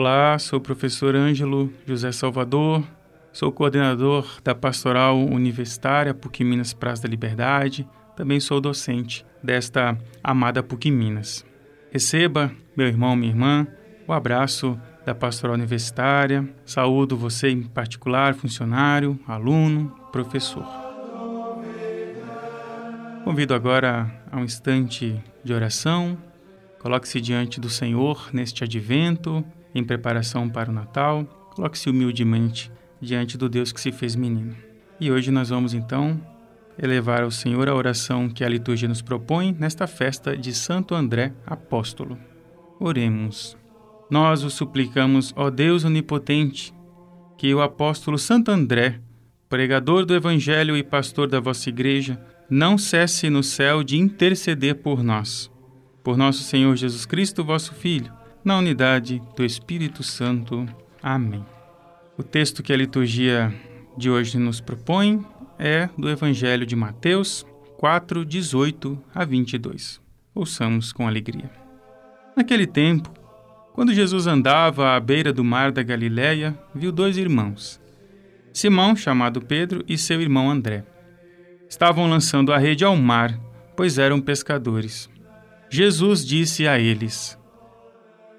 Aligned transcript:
Olá, 0.00 0.38
sou 0.38 0.58
o 0.58 0.62
professor 0.62 1.14
Ângelo 1.14 1.70
José 1.84 2.10
Salvador, 2.10 2.82
sou 3.34 3.52
coordenador 3.52 4.40
da 4.42 4.54
Pastoral 4.54 5.18
Universitária 5.18 6.14
PUC 6.14 6.42
Minas 6.42 6.72
Praça 6.72 7.02
da 7.02 7.08
Liberdade, 7.10 7.86
também 8.16 8.40
sou 8.40 8.62
docente 8.62 9.26
desta 9.42 9.98
amada 10.24 10.62
PUC 10.62 10.90
Minas. 10.90 11.44
Receba, 11.92 12.50
meu 12.74 12.86
irmão, 12.86 13.14
minha 13.14 13.30
irmã, 13.30 13.66
o 14.08 14.14
abraço 14.14 14.80
da 15.04 15.14
Pastoral 15.14 15.54
Universitária, 15.54 16.48
saúdo 16.64 17.14
você 17.14 17.50
em 17.50 17.62
particular, 17.62 18.34
funcionário, 18.34 19.20
aluno, 19.28 19.94
professor. 20.10 20.64
Convido 23.22 23.52
agora 23.52 24.10
a 24.32 24.38
um 24.38 24.44
instante 24.44 25.22
de 25.44 25.52
oração. 25.52 26.16
Coloque-se 26.78 27.20
diante 27.20 27.60
do 27.60 27.68
Senhor 27.68 28.30
neste 28.32 28.64
advento, 28.64 29.44
em 29.74 29.84
preparação 29.84 30.48
para 30.48 30.70
o 30.70 30.74
Natal. 30.74 31.24
Coloque-se 31.54 31.88
humildemente 31.88 32.70
diante 33.00 33.38
do 33.38 33.48
Deus 33.48 33.72
que 33.72 33.80
se 33.80 33.92
fez 33.92 34.14
menino. 34.14 34.54
E 35.00 35.10
hoje 35.10 35.30
nós 35.30 35.48
vamos 35.48 35.74
então 35.74 36.20
elevar 36.78 37.22
ao 37.22 37.30
Senhor 37.30 37.68
a 37.68 37.74
oração 37.74 38.28
que 38.28 38.44
a 38.44 38.48
liturgia 38.48 38.88
nos 38.88 39.02
propõe 39.02 39.54
nesta 39.58 39.86
festa 39.86 40.36
de 40.36 40.52
Santo 40.52 40.94
André 40.94 41.32
Apóstolo. 41.46 42.18
Oremos. 42.78 43.56
Nós 44.10 44.42
o 44.42 44.50
suplicamos, 44.50 45.32
ó 45.36 45.50
Deus 45.50 45.84
onipotente, 45.84 46.74
que 47.38 47.54
o 47.54 47.62
apóstolo 47.62 48.18
Santo 48.18 48.50
André, 48.50 49.00
pregador 49.48 50.04
do 50.04 50.14
Evangelho 50.14 50.76
e 50.76 50.82
pastor 50.82 51.28
da 51.28 51.40
vossa 51.40 51.68
igreja, 51.68 52.20
não 52.48 52.76
cesse 52.76 53.30
no 53.30 53.42
céu 53.42 53.84
de 53.84 53.96
interceder 53.96 54.76
por 54.76 55.02
nós. 55.02 55.50
Por 56.02 56.16
nosso 56.16 56.42
Senhor 56.42 56.74
Jesus 56.76 57.06
Cristo, 57.06 57.44
vosso 57.44 57.74
Filho, 57.74 58.12
na 58.44 58.58
unidade 58.58 59.22
do 59.36 59.44
Espírito 59.44 60.02
Santo. 60.02 60.66
Amém. 61.02 61.44
O 62.16 62.22
texto 62.22 62.62
que 62.62 62.72
a 62.72 62.76
liturgia 62.76 63.52
de 63.96 64.10
hoje 64.10 64.38
nos 64.38 64.60
propõe 64.60 65.24
é 65.58 65.88
do 65.96 66.08
Evangelho 66.08 66.64
de 66.64 66.74
Mateus 66.74 67.46
4, 67.78 68.24
18 68.24 68.98
a 69.14 69.24
22. 69.24 70.00
Ouçamos 70.34 70.92
com 70.92 71.06
alegria. 71.06 71.50
Naquele 72.36 72.66
tempo, 72.66 73.12
quando 73.72 73.94
Jesus 73.94 74.26
andava 74.26 74.94
à 74.96 75.00
beira 75.00 75.32
do 75.32 75.44
mar 75.44 75.72
da 75.72 75.82
Galiléia, 75.82 76.58
viu 76.74 76.92
dois 76.92 77.16
irmãos, 77.16 77.80
Simão, 78.52 78.96
chamado 78.96 79.40
Pedro, 79.40 79.84
e 79.88 79.96
seu 79.96 80.20
irmão 80.20 80.50
André 80.50 80.84
estavam 81.68 82.08
lançando 82.08 82.52
a 82.52 82.58
rede 82.58 82.84
ao 82.84 82.96
mar, 82.96 83.38
pois 83.76 83.96
eram 83.96 84.20
pescadores. 84.20 85.08
Jesus 85.70 86.26
disse 86.26 86.66
a 86.66 86.78
eles: 86.78 87.38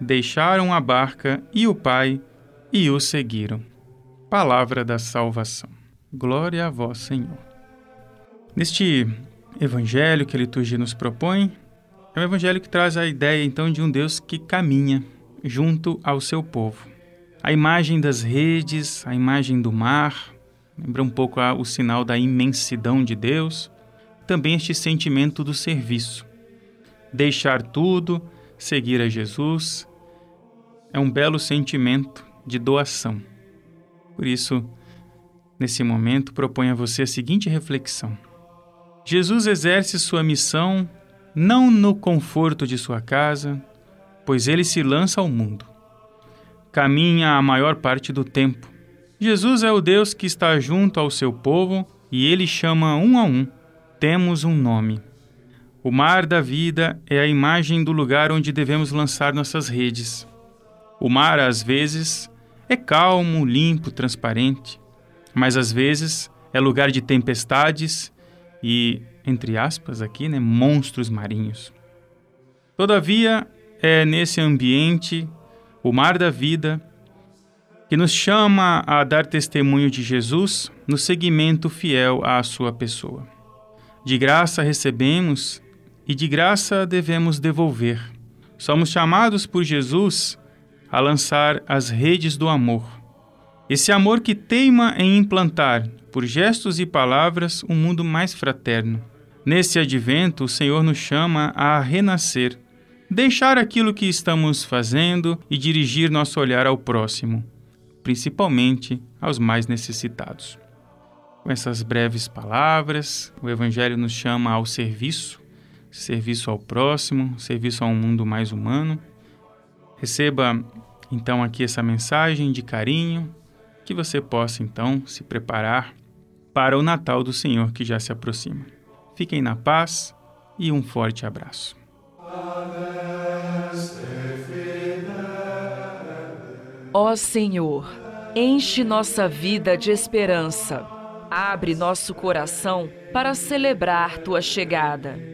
deixaram 0.00 0.72
a 0.72 0.80
barca 0.80 1.42
e 1.52 1.66
o 1.66 1.74
pai 1.74 2.20
e 2.72 2.90
o 2.90 2.98
seguiram. 2.98 3.60
Palavra 4.28 4.84
da 4.84 4.98
salvação. 4.98 5.70
Glória 6.12 6.66
a 6.66 6.70
vós, 6.70 6.98
Senhor. 6.98 7.38
Neste 8.54 9.06
evangelho 9.60 10.26
que 10.26 10.36
a 10.36 10.40
liturgia 10.40 10.78
nos 10.78 10.94
propõe, 10.94 11.52
é 12.14 12.20
um 12.20 12.24
evangelho 12.24 12.60
que 12.60 12.68
traz 12.68 12.96
a 12.96 13.06
ideia 13.06 13.44
então 13.44 13.70
de 13.70 13.82
um 13.82 13.90
Deus 13.90 14.20
que 14.20 14.38
caminha 14.38 15.02
junto 15.42 16.00
ao 16.02 16.20
seu 16.20 16.42
povo. 16.42 16.88
A 17.42 17.52
imagem 17.52 18.00
das 18.00 18.22
redes, 18.22 19.06
a 19.06 19.14
imagem 19.14 19.60
do 19.60 19.70
mar, 19.70 20.32
lembra 20.78 21.02
um 21.02 21.10
pouco 21.10 21.40
o 21.40 21.64
sinal 21.64 22.04
da 22.04 22.16
imensidão 22.16 23.04
de 23.04 23.14
Deus 23.14 23.70
também 24.26 24.54
este 24.54 24.74
sentimento 24.74 25.44
do 25.44 25.54
serviço. 25.54 26.26
Deixar 27.12 27.62
tudo, 27.62 28.22
seguir 28.58 29.00
a 29.00 29.08
Jesus, 29.08 29.88
é 30.92 30.98
um 30.98 31.10
belo 31.10 31.38
sentimento 31.38 32.24
de 32.46 32.58
doação. 32.58 33.20
Por 34.16 34.26
isso, 34.26 34.64
nesse 35.58 35.82
momento, 35.82 36.32
proponho 36.32 36.72
a 36.72 36.74
você 36.74 37.02
a 37.02 37.06
seguinte 37.06 37.48
reflexão: 37.48 38.16
Jesus 39.04 39.46
exerce 39.46 39.98
sua 39.98 40.22
missão 40.22 40.88
não 41.34 41.70
no 41.70 41.94
conforto 41.94 42.66
de 42.66 42.78
sua 42.78 43.00
casa, 43.00 43.62
pois 44.24 44.46
ele 44.46 44.64
se 44.64 44.82
lança 44.82 45.20
ao 45.20 45.28
mundo. 45.28 45.64
Caminha 46.70 47.32
a 47.32 47.42
maior 47.42 47.76
parte 47.76 48.12
do 48.12 48.24
tempo. 48.24 48.68
Jesus 49.18 49.62
é 49.62 49.72
o 49.72 49.80
Deus 49.80 50.14
que 50.14 50.26
está 50.26 50.58
junto 50.60 51.00
ao 51.00 51.10
seu 51.10 51.32
povo 51.32 51.86
e 52.10 52.26
ele 52.26 52.46
chama 52.46 52.96
um 52.96 53.18
a 53.18 53.24
um 53.24 53.46
temos 54.04 54.44
um 54.44 54.54
nome. 54.54 55.00
O 55.84 55.92
mar 55.92 56.24
da 56.24 56.40
vida 56.40 56.98
é 57.06 57.20
a 57.20 57.26
imagem 57.26 57.84
do 57.84 57.92
lugar 57.92 58.32
onde 58.32 58.50
devemos 58.50 58.90
lançar 58.90 59.34
nossas 59.34 59.68
redes. 59.68 60.26
O 60.98 61.10
mar, 61.10 61.38
às 61.38 61.62
vezes, 61.62 62.30
é 62.66 62.74
calmo, 62.74 63.44
limpo, 63.44 63.90
transparente, 63.90 64.80
mas 65.34 65.58
às 65.58 65.70
vezes 65.70 66.30
é 66.54 66.58
lugar 66.58 66.90
de 66.90 67.02
tempestades 67.02 68.10
e, 68.62 69.02
entre 69.26 69.58
aspas, 69.58 70.00
aqui, 70.00 70.26
né, 70.26 70.40
monstros 70.40 71.10
marinhos. 71.10 71.70
Todavia, 72.78 73.46
é 73.82 74.06
nesse 74.06 74.40
ambiente, 74.40 75.28
o 75.82 75.92
mar 75.92 76.16
da 76.16 76.30
vida, 76.30 76.80
que 77.90 77.96
nos 77.98 78.10
chama 78.10 78.82
a 78.86 79.04
dar 79.04 79.26
testemunho 79.26 79.90
de 79.90 80.02
Jesus 80.02 80.72
no 80.88 80.96
seguimento 80.96 81.68
fiel 81.68 82.24
à 82.24 82.42
sua 82.42 82.72
pessoa. 82.72 83.28
De 84.02 84.16
graça 84.16 84.62
recebemos 84.62 85.62
e 86.06 86.14
de 86.14 86.28
graça 86.28 86.86
devemos 86.86 87.38
devolver. 87.38 88.00
Somos 88.58 88.90
chamados 88.90 89.46
por 89.46 89.64
Jesus 89.64 90.38
a 90.90 91.00
lançar 91.00 91.62
as 91.66 91.90
redes 91.90 92.36
do 92.36 92.48
amor. 92.48 92.84
Esse 93.68 93.90
amor 93.90 94.20
que 94.20 94.34
teima 94.34 94.94
em 94.98 95.16
implantar, 95.16 95.88
por 96.12 96.24
gestos 96.24 96.78
e 96.78 96.86
palavras, 96.86 97.64
um 97.68 97.74
mundo 97.74 98.04
mais 98.04 98.32
fraterno. 98.32 99.02
Nesse 99.44 99.78
advento, 99.78 100.44
o 100.44 100.48
Senhor 100.48 100.82
nos 100.82 100.98
chama 100.98 101.52
a 101.56 101.80
renascer, 101.80 102.58
deixar 103.10 103.58
aquilo 103.58 103.92
que 103.92 104.06
estamos 104.06 104.64
fazendo 104.64 105.38
e 105.50 105.58
dirigir 105.58 106.10
nosso 106.10 106.38
olhar 106.40 106.66
ao 106.66 106.78
próximo, 106.78 107.44
principalmente 108.02 109.02
aos 109.20 109.38
mais 109.38 109.66
necessitados. 109.66 110.58
Com 111.42 111.50
essas 111.50 111.82
breves 111.82 112.28
palavras, 112.28 113.32
o 113.42 113.50
Evangelho 113.50 113.96
nos 113.96 114.12
chama 114.12 114.50
ao 114.52 114.64
serviço, 114.64 115.42
serviço 115.94 116.50
ao 116.50 116.58
próximo, 116.58 117.38
serviço 117.38 117.84
a 117.84 117.86
um 117.86 117.94
mundo 117.94 118.26
mais 118.26 118.52
humano. 118.52 118.98
Receba 119.96 120.62
então 121.10 121.42
aqui 121.42 121.62
essa 121.62 121.82
mensagem 121.82 122.50
de 122.52 122.62
carinho, 122.62 123.34
que 123.84 123.94
você 123.94 124.20
possa 124.20 124.62
então 124.62 125.02
se 125.06 125.22
preparar 125.22 125.94
para 126.52 126.78
o 126.78 126.82
Natal 126.82 127.22
do 127.22 127.32
Senhor 127.32 127.72
que 127.72 127.84
já 127.84 128.00
se 128.00 128.10
aproxima. 128.10 128.66
Fiquem 129.14 129.40
na 129.40 129.54
paz 129.54 130.14
e 130.58 130.72
um 130.72 130.82
forte 130.82 131.24
abraço. 131.24 131.76
Ó 136.92 137.16
Senhor, 137.16 137.88
enche 138.34 138.82
nossa 138.82 139.28
vida 139.28 139.76
de 139.76 139.90
esperança 139.90 140.94
Abre 141.36 141.74
nosso 141.74 142.14
coração 142.14 142.88
para 143.12 143.34
celebrar 143.34 144.18
tua 144.18 144.40
chegada. 144.40 145.33